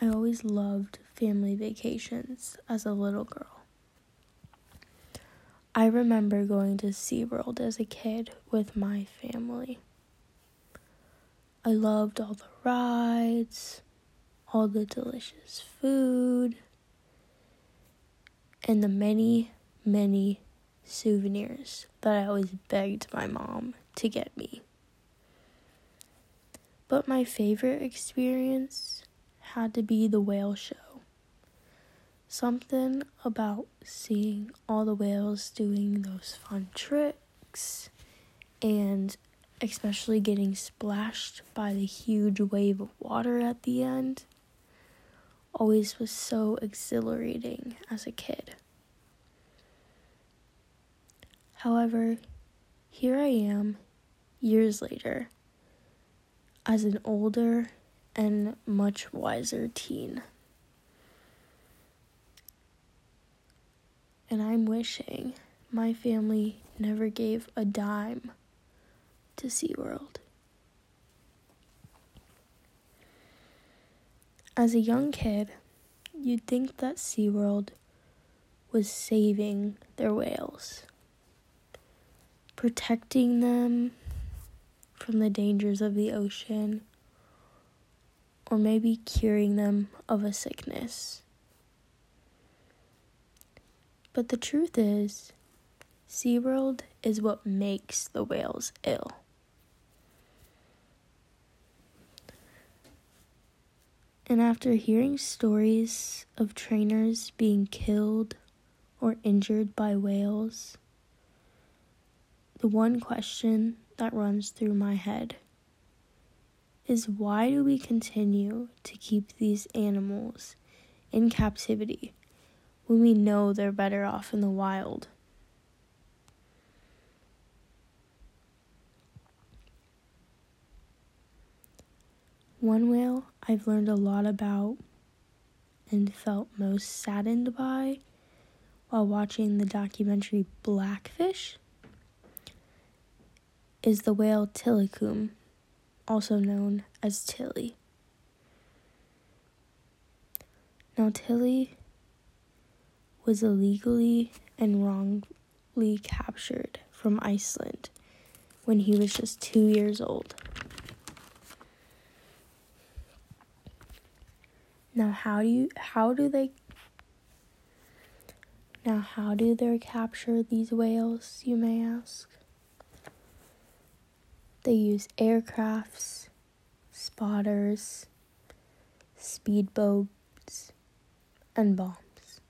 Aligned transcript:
I 0.00 0.08
always 0.08 0.44
loved 0.44 1.00
family 1.14 1.56
vacations 1.56 2.56
as 2.68 2.86
a 2.86 2.92
little 2.92 3.24
girl. 3.24 3.62
I 5.74 5.86
remember 5.86 6.44
going 6.44 6.76
to 6.78 6.88
SeaWorld 6.88 7.58
as 7.58 7.80
a 7.80 7.84
kid 7.84 8.30
with 8.50 8.76
my 8.76 9.06
family. 9.20 9.78
I 11.64 11.70
loved 11.70 12.20
all 12.20 12.34
the 12.34 12.44
rides, 12.62 13.82
all 14.52 14.68
the 14.68 14.86
delicious 14.86 15.64
food, 15.80 16.56
and 18.64 18.84
the 18.84 18.88
many, 18.88 19.50
many 19.84 20.40
souvenirs 20.84 21.86
that 22.02 22.16
I 22.16 22.26
always 22.26 22.50
begged 22.68 23.12
my 23.12 23.26
mom 23.26 23.74
to 23.96 24.08
get 24.08 24.36
me. 24.36 24.62
But 26.86 27.08
my 27.08 27.24
favorite 27.24 27.82
experience 27.82 29.02
had 29.54 29.74
to 29.74 29.82
be 29.82 30.06
the 30.06 30.20
whale 30.20 30.54
show. 30.54 31.02
Something 32.28 33.02
about 33.24 33.66
seeing 33.82 34.50
all 34.68 34.84
the 34.84 34.94
whales 34.94 35.50
doing 35.50 36.02
those 36.02 36.38
fun 36.42 36.68
tricks 36.74 37.90
and 38.60 39.16
especially 39.60 40.20
getting 40.20 40.54
splashed 40.54 41.42
by 41.54 41.72
the 41.72 41.86
huge 41.86 42.40
wave 42.40 42.80
of 42.80 42.90
water 42.98 43.40
at 43.40 43.62
the 43.62 43.82
end 43.82 44.24
always 45.54 45.98
was 45.98 46.10
so 46.10 46.58
exhilarating 46.62 47.76
as 47.90 48.06
a 48.06 48.12
kid. 48.12 48.54
However, 51.54 52.18
here 52.90 53.18
I 53.18 53.26
am, 53.26 53.78
years 54.40 54.80
later, 54.80 55.28
as 56.66 56.84
an 56.84 57.00
older 57.04 57.70
and 58.16 58.56
much 58.66 59.12
wiser 59.12 59.68
teen. 59.72 60.22
And 64.30 64.42
I'm 64.42 64.66
wishing 64.66 65.34
my 65.72 65.92
family 65.92 66.60
never 66.78 67.08
gave 67.08 67.48
a 67.56 67.64
dime 67.64 68.30
to 69.36 69.46
SeaWorld. 69.46 70.16
As 74.56 74.74
a 74.74 74.80
young 74.80 75.12
kid, 75.12 75.50
you'd 76.12 76.46
think 76.46 76.78
that 76.78 76.96
SeaWorld 76.96 77.68
was 78.72 78.90
saving 78.90 79.76
their 79.96 80.12
whales, 80.12 80.82
protecting 82.56 83.40
them 83.40 83.92
from 84.94 85.20
the 85.20 85.30
dangers 85.30 85.80
of 85.80 85.94
the 85.94 86.12
ocean, 86.12 86.82
or 88.50 88.58
maybe 88.58 88.96
curing 89.04 89.56
them 89.56 89.88
of 90.08 90.24
a 90.24 90.32
sickness. 90.32 91.22
But 94.12 94.30
the 94.30 94.36
truth 94.36 94.78
is, 94.78 95.32
SeaWorld 96.08 96.80
is 97.02 97.20
what 97.20 97.44
makes 97.44 98.08
the 98.08 98.24
whales 98.24 98.72
ill. 98.84 99.12
And 104.26 104.42
after 104.42 104.72
hearing 104.72 105.16
stories 105.16 106.26
of 106.36 106.54
trainers 106.54 107.30
being 107.30 107.66
killed 107.66 108.36
or 109.00 109.16
injured 109.22 109.76
by 109.76 109.96
whales, 109.96 110.76
the 112.58 112.68
one 112.68 113.00
question 113.00 113.76
that 113.98 114.12
runs 114.12 114.50
through 114.50 114.74
my 114.74 114.94
head 114.94 115.36
is 116.88 117.08
why 117.08 117.50
do 117.50 117.62
we 117.62 117.78
continue 117.78 118.68
to 118.82 118.96
keep 118.96 119.36
these 119.36 119.66
animals 119.74 120.56
in 121.12 121.28
captivity 121.28 122.14
when 122.86 123.00
we 123.00 123.12
know 123.12 123.52
they're 123.52 123.70
better 123.70 124.04
off 124.04 124.32
in 124.32 124.40
the 124.40 124.48
wild? 124.48 125.08
One 132.60 132.90
whale 132.90 133.26
I've 133.46 133.66
learned 133.66 133.88
a 133.88 133.94
lot 133.94 134.26
about 134.26 134.78
and 135.90 136.12
felt 136.12 136.48
most 136.56 136.88
saddened 136.88 137.56
by 137.56 137.98
while 138.88 139.06
watching 139.06 139.58
the 139.58 139.66
documentary 139.66 140.46
Blackfish 140.62 141.58
is 143.82 144.02
the 144.02 144.12
whale 144.12 144.46
Tilikum, 144.46 145.30
also 146.08 146.38
known 146.38 146.84
as 147.02 147.24
Tilly. 147.24 147.76
Now, 150.96 151.10
Tilly 151.12 151.76
was 153.24 153.42
illegally 153.42 154.32
and 154.58 154.84
wrongly 154.84 155.98
captured 156.02 156.80
from 156.90 157.20
Iceland 157.22 157.90
when 158.64 158.80
he 158.80 158.96
was 158.96 159.12
just 159.12 159.40
two 159.40 159.68
years 159.68 160.00
old. 160.00 160.34
Now 164.94 165.12
how 165.12 165.42
do 165.42 165.46
you 165.46 165.68
how 165.76 166.12
do 166.12 166.28
they 166.28 166.50
Now 168.84 168.98
how 168.98 169.36
do 169.36 169.54
they 169.54 169.78
capture 169.78 170.42
these 170.42 170.72
whales, 170.72 171.42
you 171.44 171.56
may 171.56 171.84
ask? 171.84 172.28
They 174.68 174.74
use 174.74 175.08
aircrafts, 175.16 176.28
spotters, 176.92 178.04
speedboats, 179.18 180.72
and 181.56 181.74
bombs. 181.74 182.42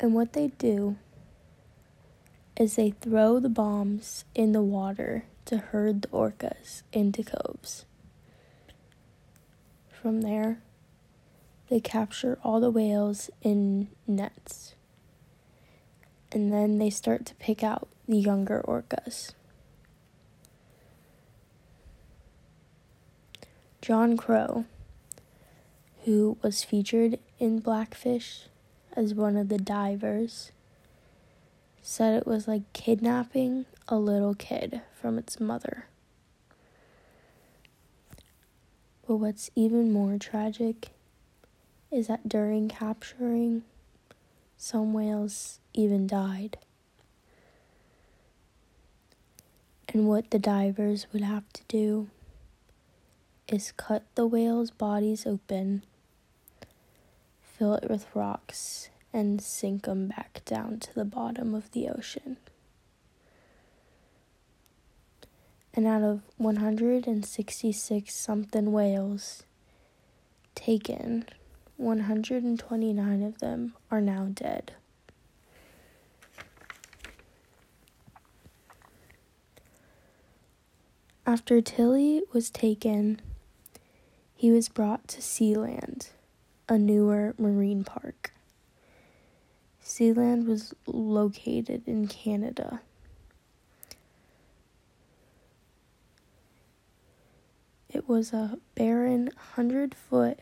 And 0.00 0.14
what 0.14 0.32
they 0.32 0.48
do 0.48 0.96
is 2.56 2.74
they 2.74 2.90
throw 2.90 3.38
the 3.38 3.48
bombs 3.48 4.24
in 4.34 4.50
the 4.50 4.62
water 4.62 5.26
to 5.44 5.58
herd 5.58 6.02
the 6.02 6.08
orcas 6.08 6.82
into 6.92 7.22
coves. 7.22 7.84
From 9.92 10.22
there, 10.22 10.58
they 11.68 11.78
capture 11.78 12.40
all 12.42 12.58
the 12.58 12.68
whales 12.68 13.30
in 13.42 13.90
nets. 14.08 14.74
And 16.32 16.52
then 16.52 16.78
they 16.78 16.90
start 16.90 17.26
to 17.26 17.36
pick 17.36 17.62
out 17.62 17.86
the 18.08 18.18
younger 18.18 18.60
orcas. 18.66 19.34
John 23.84 24.16
Crowe, 24.16 24.64
who 26.06 26.38
was 26.40 26.64
featured 26.64 27.18
in 27.38 27.58
Blackfish 27.58 28.44
as 28.96 29.12
one 29.12 29.36
of 29.36 29.50
the 29.50 29.58
divers, 29.58 30.52
said 31.82 32.14
it 32.14 32.26
was 32.26 32.48
like 32.48 32.62
kidnapping 32.72 33.66
a 33.86 33.96
little 33.96 34.34
kid 34.34 34.80
from 34.98 35.18
its 35.18 35.38
mother. 35.38 35.84
But 39.06 39.16
what's 39.16 39.50
even 39.54 39.92
more 39.92 40.16
tragic 40.16 40.88
is 41.90 42.06
that 42.06 42.26
during 42.26 42.70
capturing, 42.70 43.64
some 44.56 44.94
whales 44.94 45.60
even 45.74 46.06
died. 46.06 46.56
And 49.88 50.08
what 50.08 50.30
the 50.30 50.38
divers 50.38 51.06
would 51.12 51.20
have 51.20 51.44
to 51.52 51.62
do 51.68 52.08
is 53.48 53.72
cut 53.72 54.04
the 54.14 54.26
whales' 54.26 54.70
bodies 54.70 55.26
open, 55.26 55.82
fill 57.42 57.74
it 57.74 57.90
with 57.90 58.06
rocks, 58.14 58.88
and 59.12 59.40
sink 59.40 59.84
them 59.84 60.08
back 60.08 60.42
down 60.44 60.80
to 60.80 60.94
the 60.94 61.04
bottom 61.04 61.54
of 61.54 61.70
the 61.72 61.88
ocean. 61.88 62.36
And 65.72 65.86
out 65.86 66.02
of 66.02 66.22
166 66.36 68.14
something 68.14 68.72
whales 68.72 69.42
taken 70.54 71.26
129 71.76 73.22
of 73.22 73.38
them 73.38 73.74
are 73.90 74.00
now 74.00 74.28
dead. 74.32 74.72
After 81.26 81.60
Tilly 81.60 82.22
was 82.32 82.50
taken, 82.50 83.20
he 84.44 84.50
was 84.50 84.68
brought 84.68 85.08
to 85.08 85.22
Sealand, 85.22 86.10
a 86.68 86.76
newer 86.76 87.34
marine 87.38 87.82
park. 87.82 88.34
Sealand 89.82 90.44
was 90.46 90.74
located 90.86 91.82
in 91.86 92.06
Canada. 92.08 92.82
It 97.88 98.06
was 98.06 98.34
a 98.34 98.58
barren 98.74 99.30
100 99.54 99.94
foot 99.94 100.40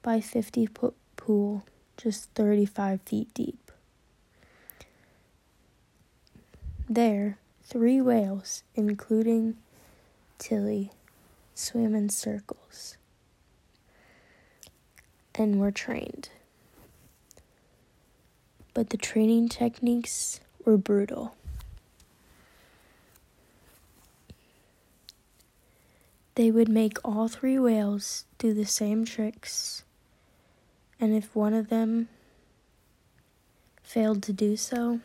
by 0.00 0.22
50 0.22 0.64
foot 0.64 0.96
pool 1.16 1.66
just 1.98 2.30
35 2.30 3.02
feet 3.02 3.34
deep. 3.34 3.70
There, 6.88 7.36
three 7.64 8.00
whales, 8.00 8.62
including 8.74 9.58
Tilly, 10.38 10.92
swam 11.54 11.94
in 11.94 12.08
circles. 12.08 12.96
And 15.40 15.58
were 15.58 15.70
trained. 15.70 16.28
But 18.74 18.90
the 18.90 18.98
training 18.98 19.48
techniques 19.48 20.38
were 20.66 20.76
brutal. 20.76 21.34
They 26.34 26.50
would 26.50 26.68
make 26.68 26.98
all 27.02 27.26
three 27.26 27.58
whales 27.58 28.24
do 28.38 28.52
the 28.52 28.66
same 28.66 29.04
tricks, 29.04 29.82
and 31.00 31.14
if 31.14 31.34
one 31.34 31.54
of 31.54 31.68
them 31.68 32.08
failed 33.82 34.22
to 34.24 34.32
do 34.32 34.56
so, 34.56 35.00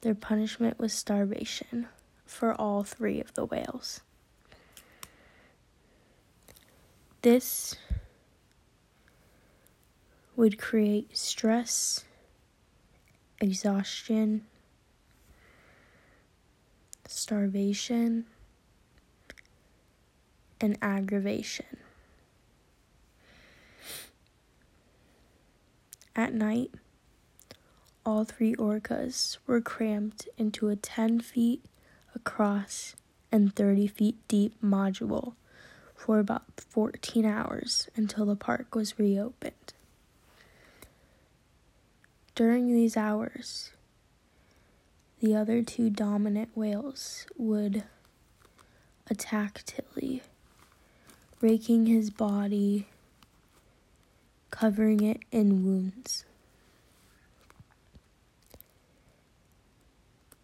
their 0.00 0.14
punishment 0.14 0.78
was 0.78 0.92
starvation 0.92 1.88
for 2.24 2.54
all 2.54 2.82
three 2.82 3.20
of 3.20 3.34
the 3.34 3.44
whales. 3.44 4.00
This 7.22 7.76
would 10.36 10.58
create 10.58 11.16
stress, 11.16 12.04
exhaustion, 13.40 14.46
starvation, 17.06 18.26
and 20.60 20.78
aggravation. 20.82 21.78
At 26.14 26.32
night, 26.32 26.70
all 28.04 28.24
three 28.24 28.54
orcas 28.54 29.38
were 29.46 29.60
crammed 29.60 30.26
into 30.38 30.68
a 30.68 30.76
10 30.76 31.20
feet 31.20 31.64
across 32.14 32.94
and 33.32 33.54
30 33.54 33.86
feet 33.86 34.16
deep 34.28 34.54
module 34.62 35.34
for 35.94 36.18
about 36.18 36.44
14 36.56 37.24
hours 37.24 37.88
until 37.96 38.26
the 38.26 38.36
park 38.36 38.74
was 38.74 38.98
reopened. 38.98 39.74
During 42.36 42.66
these 42.66 42.98
hours, 42.98 43.70
the 45.20 45.34
other 45.34 45.62
two 45.62 45.88
dominant 45.88 46.50
whales 46.54 47.24
would 47.38 47.84
attack 49.08 49.62
Tilly, 49.64 50.20
raking 51.40 51.86
his 51.86 52.10
body, 52.10 52.88
covering 54.50 55.02
it 55.02 55.22
in 55.32 55.64
wounds. 55.64 56.26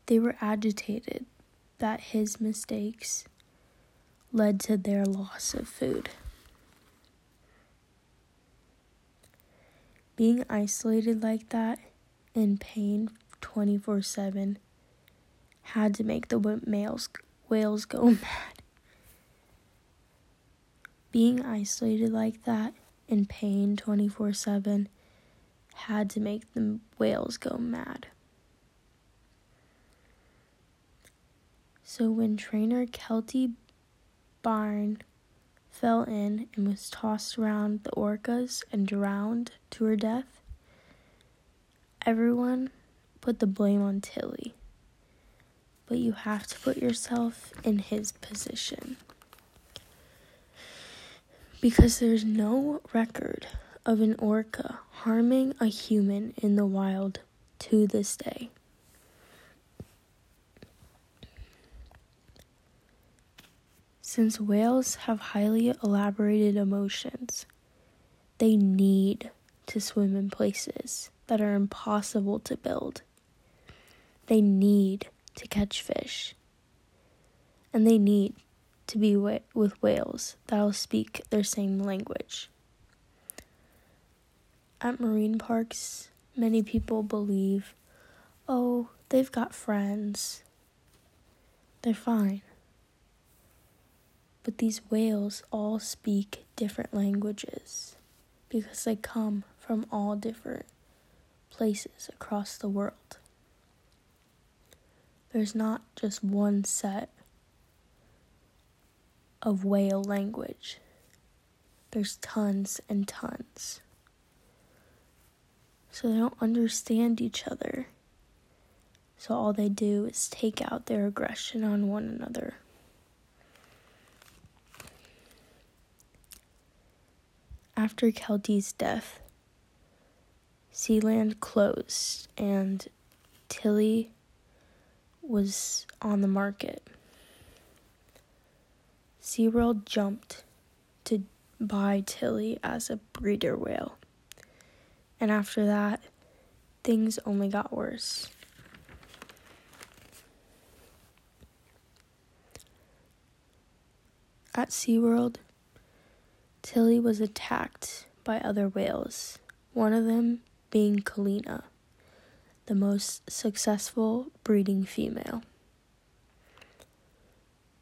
They 0.06 0.18
were 0.18 0.36
agitated 0.40 1.26
that 1.76 2.00
his 2.00 2.40
mistakes 2.40 3.26
led 4.32 4.60
to 4.60 4.78
their 4.78 5.04
loss 5.04 5.52
of 5.52 5.68
food. 5.68 6.08
Being 10.16 10.44
isolated 10.48 11.22
like 11.22 11.48
that 11.50 11.78
in 12.34 12.58
pain 12.58 13.10
24 13.40 14.02
7 14.02 14.58
had 15.62 15.94
to 15.94 16.04
make 16.04 16.28
the 16.28 16.60
males, 16.66 17.08
whales 17.48 17.84
go 17.84 18.04
mad. 18.10 18.62
Being 21.10 21.44
isolated 21.44 22.12
like 22.12 22.44
that 22.44 22.74
in 23.08 23.26
pain 23.26 23.76
24 23.76 24.32
7 24.32 24.88
had 25.74 26.10
to 26.10 26.20
make 26.20 26.52
the 26.54 26.78
whales 26.98 27.36
go 27.36 27.56
mad. 27.56 28.08
So 31.84 32.10
when 32.10 32.36
trainer 32.36 32.86
Keltie 32.86 33.52
Byrne 34.42 34.98
fell 35.72 36.04
in 36.04 36.46
and 36.54 36.68
was 36.68 36.88
tossed 36.90 37.36
around 37.38 37.82
the 37.82 37.90
orcas 37.90 38.62
and 38.70 38.86
drowned 38.86 39.50
to 39.70 39.84
her 39.84 39.96
death, 39.96 40.40
everyone 42.06 42.70
put 43.20 43.40
the 43.40 43.46
blame 43.46 43.82
on 43.82 44.00
Tilly. 44.00 44.54
But 45.86 45.98
you 45.98 46.12
have 46.12 46.46
to 46.48 46.58
put 46.60 46.76
yourself 46.76 47.52
in 47.64 47.78
his 47.78 48.12
position. 48.12 48.96
Because 51.60 51.98
there's 51.98 52.24
no 52.24 52.80
record 52.92 53.46
of 53.84 54.00
an 54.00 54.14
orca 54.18 54.78
harming 54.90 55.54
a 55.60 55.66
human 55.66 56.34
in 56.36 56.56
the 56.56 56.66
wild 56.66 57.20
to 57.60 57.86
this 57.86 58.16
day. 58.16 58.50
Since 64.14 64.38
whales 64.38 64.96
have 65.06 65.20
highly 65.32 65.72
elaborated 65.82 66.54
emotions, 66.54 67.46
they 68.36 68.56
need 68.56 69.30
to 69.68 69.80
swim 69.80 70.14
in 70.14 70.28
places 70.28 71.08
that 71.28 71.40
are 71.40 71.54
impossible 71.54 72.38
to 72.40 72.58
build. 72.58 73.00
They 74.26 74.42
need 74.42 75.08
to 75.36 75.48
catch 75.48 75.80
fish. 75.80 76.34
And 77.72 77.86
they 77.86 77.96
need 77.96 78.34
to 78.88 78.98
be 78.98 79.16
with 79.16 79.82
whales 79.82 80.36
that'll 80.46 80.74
speak 80.74 81.22
their 81.30 81.42
same 81.42 81.78
language. 81.78 82.50
At 84.82 85.00
marine 85.00 85.38
parks, 85.38 86.10
many 86.36 86.62
people 86.62 87.02
believe, 87.02 87.74
oh, 88.46 88.90
they've 89.08 89.32
got 89.32 89.54
friends. 89.54 90.42
They're 91.80 91.94
fine. 91.94 92.42
But 94.42 94.58
these 94.58 94.80
whales 94.90 95.42
all 95.50 95.78
speak 95.78 96.44
different 96.56 96.92
languages 96.92 97.96
because 98.48 98.84
they 98.84 98.96
come 98.96 99.44
from 99.58 99.86
all 99.90 100.16
different 100.16 100.66
places 101.50 102.10
across 102.12 102.56
the 102.56 102.68
world. 102.68 103.18
There's 105.32 105.54
not 105.54 105.82
just 105.96 106.22
one 106.24 106.64
set 106.64 107.08
of 109.40 109.64
whale 109.64 110.02
language, 110.02 110.78
there's 111.92 112.16
tons 112.16 112.80
and 112.88 113.06
tons. 113.06 113.80
So 115.90 116.08
they 116.08 116.18
don't 116.18 116.34
understand 116.40 117.20
each 117.20 117.46
other. 117.46 117.86
So 119.18 119.34
all 119.34 119.52
they 119.52 119.68
do 119.68 120.06
is 120.06 120.28
take 120.28 120.60
out 120.72 120.86
their 120.86 121.06
aggression 121.06 121.62
on 121.64 121.88
one 121.88 122.04
another. 122.04 122.54
After 127.82 128.12
Keltie's 128.12 128.72
death, 128.72 129.18
Sealand 130.72 131.40
closed 131.40 132.28
and 132.38 132.86
Tilly 133.48 134.12
was 135.20 135.84
on 136.00 136.20
the 136.20 136.28
market. 136.28 136.86
SeaWorld 139.20 139.84
jumped 139.84 140.44
to 141.06 141.24
buy 141.60 142.04
Tilly 142.06 142.56
as 142.62 142.88
a 142.88 143.00
breeder 143.12 143.56
whale. 143.56 143.98
And 145.18 145.32
after 145.32 145.66
that, 145.66 146.02
things 146.84 147.18
only 147.26 147.48
got 147.48 147.76
worse. 147.76 148.28
At 154.54 154.68
SeaWorld, 154.68 155.38
Tilly 156.62 157.00
was 157.00 157.20
attacked 157.20 158.06
by 158.22 158.38
other 158.38 158.68
whales, 158.68 159.38
one 159.72 159.92
of 159.92 160.04
them 160.04 160.40
being 160.70 161.00
Kalina, 161.00 161.64
the 162.66 162.74
most 162.74 163.28
successful 163.28 164.28
breeding 164.44 164.84
female. 164.84 165.42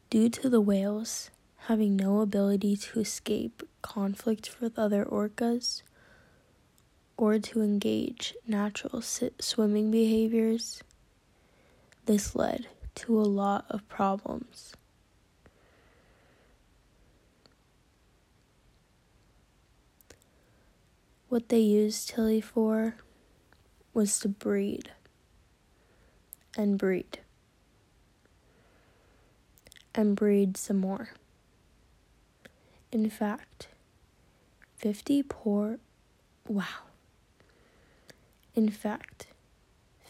Due 0.09 0.29
to 0.29 0.49
the 0.49 0.59
whales 0.59 1.29
having 1.67 1.95
no 1.95 2.21
ability 2.21 2.75
to 2.75 2.99
escape 2.99 3.61
conflict 3.83 4.59
with 4.59 4.79
other 4.79 5.05
orcas 5.05 5.83
or 7.17 7.37
to 7.37 7.61
engage 7.61 8.33
natural 8.47 9.01
swimming 9.01 9.91
behaviors, 9.91 10.81
this 12.07 12.35
led 12.35 12.67
to 12.95 13.21
a 13.21 13.23
lot 13.23 13.65
of 13.69 13.87
problems. 13.87 14.73
What 21.31 21.47
they 21.47 21.59
used 21.59 22.09
Tilly 22.09 22.41
for 22.41 22.95
was 23.93 24.19
to 24.19 24.27
breed 24.27 24.91
and 26.57 26.77
breed 26.77 27.19
and 29.95 30.13
breed 30.13 30.57
some 30.57 30.75
more. 30.75 31.11
In 32.91 33.09
fact, 33.09 33.69
50 34.75 35.23
poor 35.23 35.79
wow. 36.49 36.65
In 38.53 38.67
fact, 38.69 39.27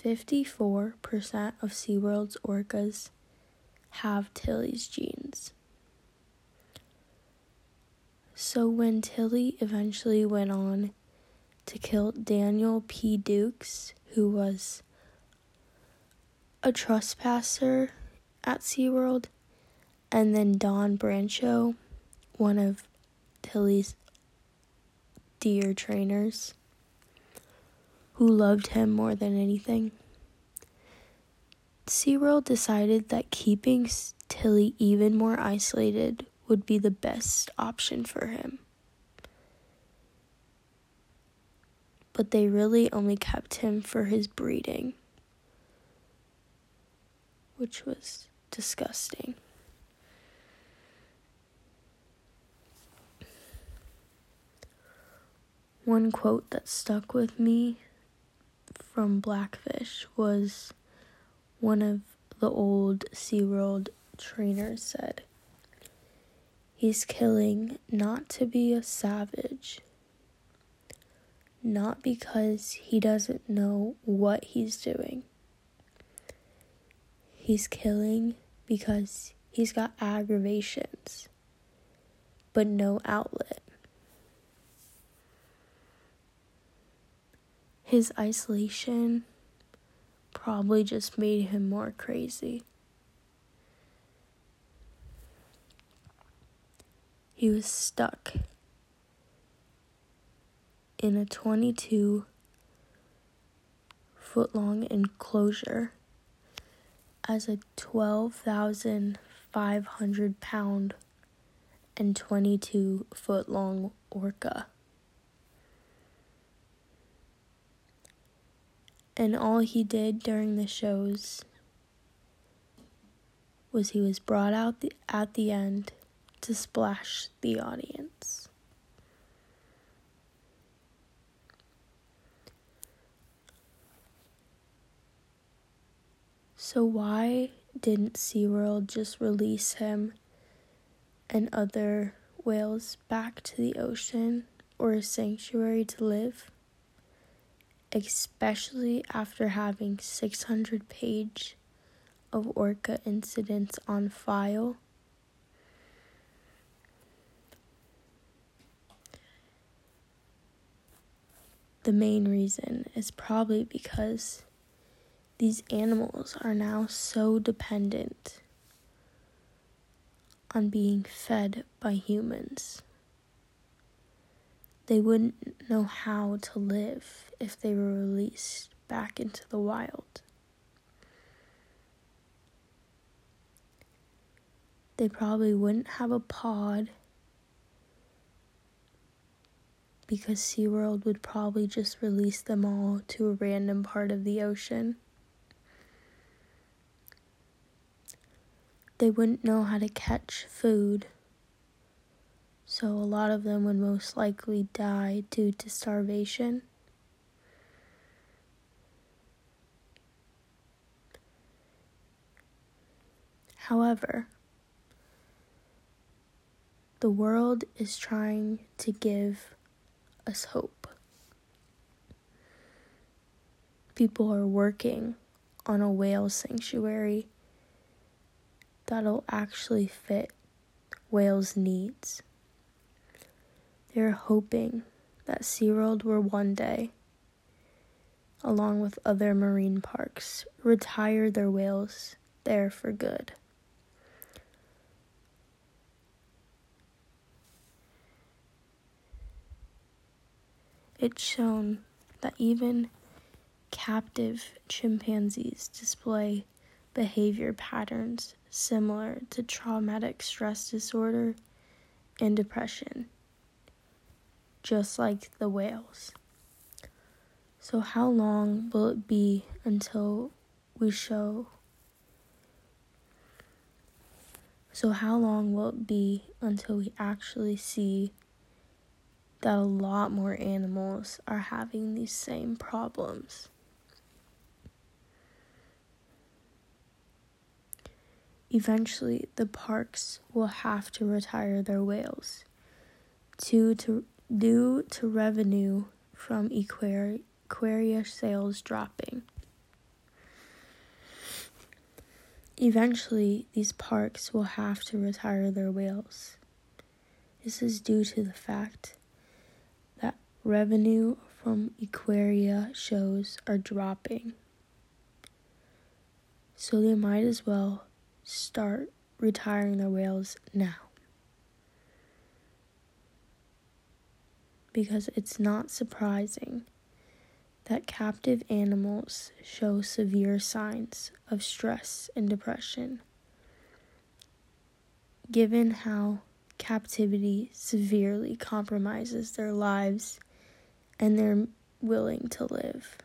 54% 0.04 1.54
of 1.62 1.70
SeaWorld's 1.70 2.38
orcas 2.44 3.12
have 4.02 4.34
Tilly's 4.34 4.88
genes. 4.88 5.54
So 8.34 8.68
when 8.68 9.04
Tilly 9.04 9.56
eventually 9.60 10.26
went 10.26 10.50
on 10.50 10.94
to 11.72 11.80
kill 11.80 12.12
Daniel 12.12 12.84
P. 12.90 13.16
Dukes, 13.16 13.94
who 14.08 14.30
was 14.30 14.84
a 16.62 16.74
trespasser 16.74 17.92
at 18.44 18.60
SeaWorld, 18.60 19.28
and 20.12 20.36
then 20.36 20.58
Dawn 20.58 20.98
Brancheau, 20.98 21.76
one 22.36 22.60
of 22.60 22.84
Tilly's 23.42 23.96
dear 25.40 25.74
trainers, 25.74 26.56
who 28.16 28.28
loved 28.28 28.68
him 28.68 28.92
more 28.92 29.16
than 29.16 29.40
anything. 29.40 29.94
SeaWorld 31.88 32.44
decided 32.44 33.08
that 33.08 33.32
keeping 33.32 33.90
Tilly 34.28 34.76
even 34.78 35.18
more 35.18 35.40
isolated 35.40 36.26
would 36.50 36.66
be 36.66 36.78
the 36.78 36.92
best 36.92 37.50
option 37.58 38.04
for 38.04 38.28
him. 38.28 38.60
But 42.14 42.32
they 42.32 42.48
really 42.48 42.92
only 42.92 43.16
kept 43.16 43.56
him 43.56 43.82
for 43.82 44.06
his 44.06 44.28
breeding, 44.28 44.94
which 47.58 47.86
was 47.86 48.28
disgusting. 48.52 49.36
One 55.86 56.12
quote 56.12 56.50
that 56.52 56.68
stuck 56.68 57.14
with 57.14 57.40
me 57.40 57.78
from 58.78 59.20
Blackfish 59.20 60.06
was 60.16 60.74
one 61.60 61.82
of 61.82 62.02
the 62.40 62.50
old 62.50 63.06
SeaWorld 63.14 63.90
trainers 64.18 64.84
said, 64.84 65.24
He's 66.76 67.06
killing 67.06 67.78
not 67.90 68.30
to 68.30 68.46
be 68.46 68.74
a 68.74 68.84
savage, 68.84 69.80
not 71.64 72.02
because 72.02 72.72
he 72.74 73.00
doesn't 73.00 73.48
know 73.50 73.96
what 74.04 74.44
he's 74.44 74.78
doing. 74.78 75.24
He's 77.36 77.68
killing 77.68 78.36
because 78.66 79.34
he's 79.52 79.72
got 79.74 79.94
aggravations, 80.00 81.28
but 82.54 82.68
no 82.68 83.00
outlet. 83.06 83.62
His 87.84 88.12
isolation 88.18 89.26
probably 90.34 90.84
just 90.84 91.18
made 91.18 91.50
him 91.50 91.70
more 91.70 91.94
crazy. 91.98 92.64
He 97.36 97.50
was 97.50 97.66
stuck 97.66 98.34
in 101.02 101.18
a 101.18 101.26
22 101.26 102.26
foot 104.16 104.54
long 104.54 104.86
enclosure 104.92 105.94
as 107.28 107.50
a 107.50 107.58
12,500 107.76 110.40
pound 110.40 110.94
and 111.98 112.16
22 112.16 113.08
foot 113.14 113.50
long 113.50 113.92
orca. 114.12 114.68
And 119.18 119.36
all 119.36 119.60
he 119.60 119.84
did 119.84 120.20
during 120.20 120.56
the 120.56 120.68
shows 120.68 121.44
was 123.72 123.90
he 123.90 124.02
was 124.02 124.20
brought 124.20 124.54
out 124.54 124.82
the, 124.82 124.94
at 125.10 125.34
the 125.34 125.52
end 125.52 125.94
to 126.42 126.54
splash 126.54 127.30
the 127.42 127.60
audience. 127.60 128.41
So, 136.74 136.86
why 136.86 137.50
didn't 137.78 138.14
SeaWorld 138.14 138.88
just 138.88 139.20
release 139.20 139.74
him 139.74 140.14
and 141.30 141.50
other 141.52 142.14
whales 142.46 142.96
back 143.10 143.44
to 143.44 143.58
the 143.58 143.76
ocean 143.76 144.46
or 144.80 144.94
a 144.94 145.02
sanctuary 145.04 145.84
to 145.84 146.06
live? 146.06 146.50
especially 147.92 149.04
after 149.12 149.50
having 149.50 150.00
600 150.00 150.88
page 150.88 151.58
of 152.32 152.50
orca 152.56 153.00
incidents 153.04 153.78
on 153.86 154.08
file. 154.08 154.78
The 161.84 161.92
main 161.92 162.30
reason 162.30 162.86
is 162.96 163.12
probably 163.12 163.66
because 163.66 164.44
these 165.42 165.64
animals 165.72 166.38
are 166.42 166.54
now 166.54 166.86
so 166.86 167.40
dependent 167.40 168.40
on 170.54 170.70
being 170.70 171.04
fed 171.04 171.64
by 171.80 171.94
humans 171.94 172.84
they 174.92 175.00
wouldn't 175.00 175.70
know 175.70 175.84
how 175.84 176.38
to 176.42 176.60
live 176.60 177.32
if 177.40 177.58
they 177.58 177.74
were 177.74 177.94
released 177.94 178.70
back 178.90 179.22
into 179.22 179.48
the 179.48 179.58
wild. 179.58 180.22
They 184.98 185.08
probably 185.08 185.54
wouldn't 185.54 185.88
have 185.88 186.12
a 186.12 186.20
pod 186.20 186.90
because 190.08 190.40
SeaWorld 190.40 191.06
would 191.06 191.22
probably 191.22 191.68
just 191.68 192.02
release 192.02 192.42
them 192.42 192.66
all 192.66 193.00
to 193.08 193.30
a 193.30 193.34
random 193.34 193.84
part 193.84 194.12
of 194.12 194.26
the 194.26 194.42
ocean. 194.42 194.98
They 199.02 199.10
wouldn't 199.10 199.44
know 199.44 199.64
how 199.64 199.80
to 199.80 199.90
catch 199.90 200.46
food 200.48 201.08
so 202.68 202.86
a 202.86 202.90
lot 202.90 203.32
of 203.32 203.42
them 203.42 203.64
would 203.64 203.78
most 203.78 204.16
likely 204.16 204.68
die 204.74 205.24
due 205.32 205.52
to 205.54 205.72
starvation. 205.72 206.62
However, 213.56 214.28
the 217.00 217.10
world 217.10 217.64
is 217.76 217.98
trying 217.98 218.60
to 218.78 218.92
give 218.92 219.56
us 220.28 220.46
hope. 220.46 220.88
People 223.96 224.32
are 224.32 224.46
working 224.46 225.16
on 225.66 225.82
a 225.82 225.92
whale 225.92 226.30
sanctuary 226.30 227.26
that'll 228.92 229.24
actually 229.32 229.88
fit 229.88 230.30
whales' 231.10 231.56
needs. 231.56 232.22
They're 233.96 234.12
hoping 234.12 234.84
that 235.26 235.44
SeaWorld 235.44 236.04
will 236.04 236.20
one 236.20 236.54
day, 236.56 236.92
along 238.44 238.82
with 238.82 239.00
other 239.06 239.34
marine 239.34 239.80
parks, 239.80 240.46
retire 240.62 241.32
their 241.32 241.50
whales 241.50 242.18
there 242.44 242.70
for 242.70 242.92
good. 242.92 243.32
It's 251.00 251.24
shown 251.24 251.80
that 252.20 252.34
even 252.38 252.90
captive 253.72 254.60
chimpanzees 254.68 255.70
display 255.70 256.44
behavior 256.94 257.54
patterns 257.54 258.36
similar 258.50 259.22
to 259.30 259.44
traumatic 259.44 260.22
stress 260.22 260.70
disorder 260.70 261.36
and 262.20 262.36
depression 262.36 263.10
just 264.64 265.00
like 265.00 265.38
the 265.38 265.50
whales. 265.50 266.12
So, 267.60 267.80
how 267.80 268.08
long 268.10 268.70
will 268.74 268.88
it 268.90 269.08
be 269.08 269.46
until 269.64 270.32
we 270.80 270.92
show? 270.92 271.48
So, 274.72 274.92
how 274.92 275.18
long 275.18 275.54
will 275.54 275.70
it 275.70 275.88
be 275.88 276.24
until 276.42 276.78
we 276.78 276.94
actually 276.98 277.58
see 277.58 278.14
that 279.42 279.56
a 279.56 279.62
lot 279.62 280.12
more 280.12 280.38
animals 280.40 281.20
are 281.28 281.40
having 281.40 281.94
these 281.94 282.14
same 282.14 282.56
problems? 282.56 283.50
Eventually, 288.54 289.30
the 289.38 289.46
parks 289.46 290.20
will 290.34 290.48
have 290.48 290.92
to 290.92 291.06
retire 291.06 291.62
their 291.62 291.82
whales 291.84 292.44
to, 293.38 293.74
to 293.76 294.04
due 294.36 294.84
to 294.90 295.08
revenue 295.08 295.86
from 296.14 296.52
aquaria 296.52 298.06
sales 298.06 298.62
dropping. 298.62 299.22
Eventually, 302.58 303.48
these 303.54 303.72
parks 303.72 304.34
will 304.34 304.44
have 304.44 304.84
to 304.84 305.02
retire 305.02 305.50
their 305.50 305.72
whales. 305.72 306.36
This 307.44 307.64
is 307.64 307.80
due 307.80 308.04
to 308.06 308.22
the 308.22 308.34
fact 308.34 308.96
that 310.00 310.16
revenue 310.44 311.16
from 311.42 311.72
Aquaria 311.82 312.70
shows 312.74 313.40
are 313.48 313.58
dropping. 313.58 314.34
So 316.56 316.82
they 316.82 316.94
might 316.94 317.24
as 317.24 317.48
well 317.48 317.86
start 318.24 318.92
retiring 319.20 319.78
their 319.78 319.90
whales 319.90 320.38
now. 320.54 320.76
Because 324.74 325.10
it's 325.16 325.40
not 325.40 325.70
surprising 325.70 326.64
that 327.66 327.88
captive 327.88 328.44
animals 328.50 329.32
show 329.44 329.82
severe 329.82 330.40
signs 330.40 331.12
of 331.30 331.44
stress 331.44 332.10
and 332.16 332.30
depression, 332.30 333.02
given 335.30 335.72
how 335.72 336.20
captivity 336.58 337.50
severely 337.54 338.36
compromises 338.36 339.32
their 339.32 339.52
lives 339.52 340.20
and 341.00 341.18
they're 341.18 341.48
willing 341.82 342.28
to 342.30 342.46
live. 342.46 342.98